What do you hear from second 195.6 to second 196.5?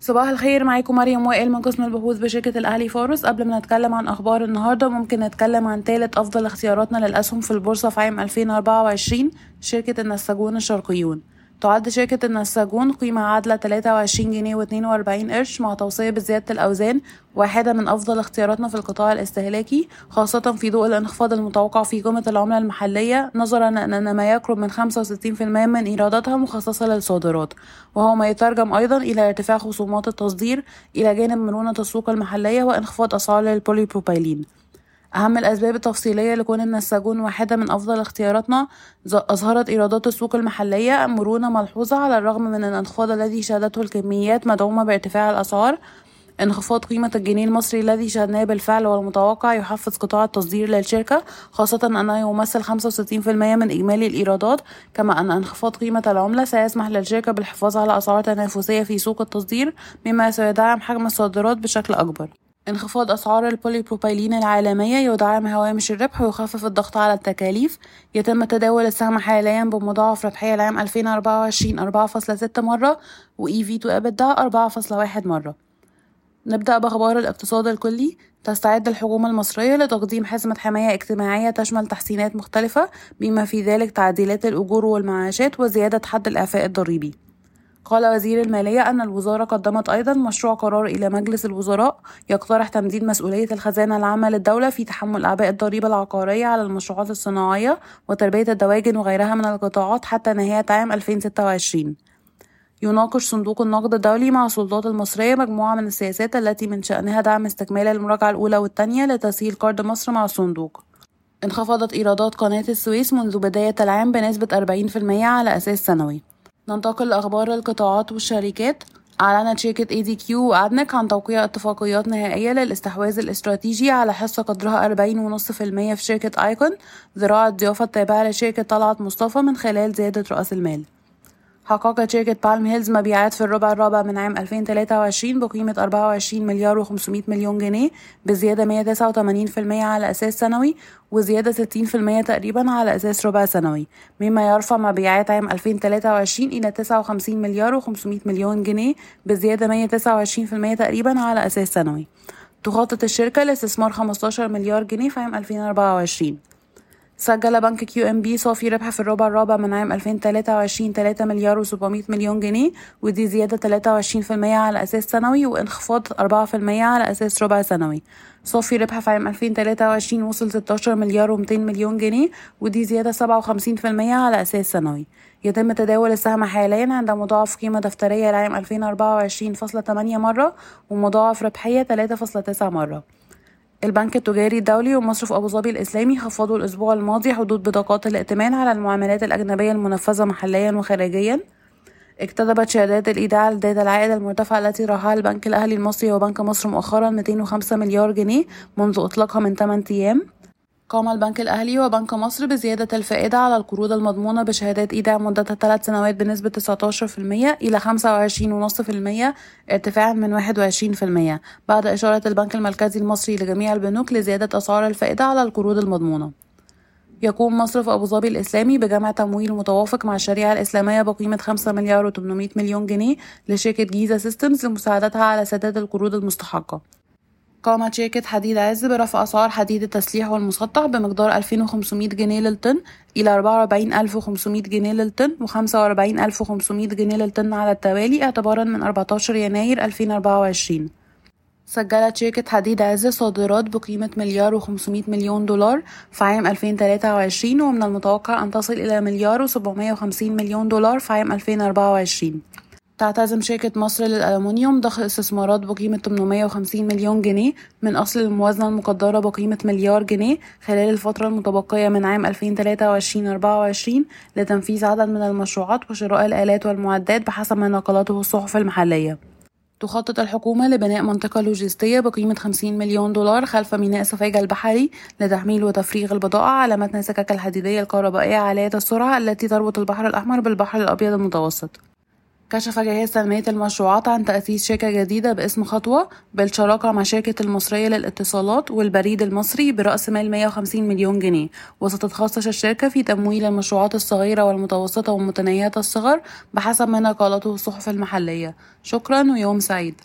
المصري وبنك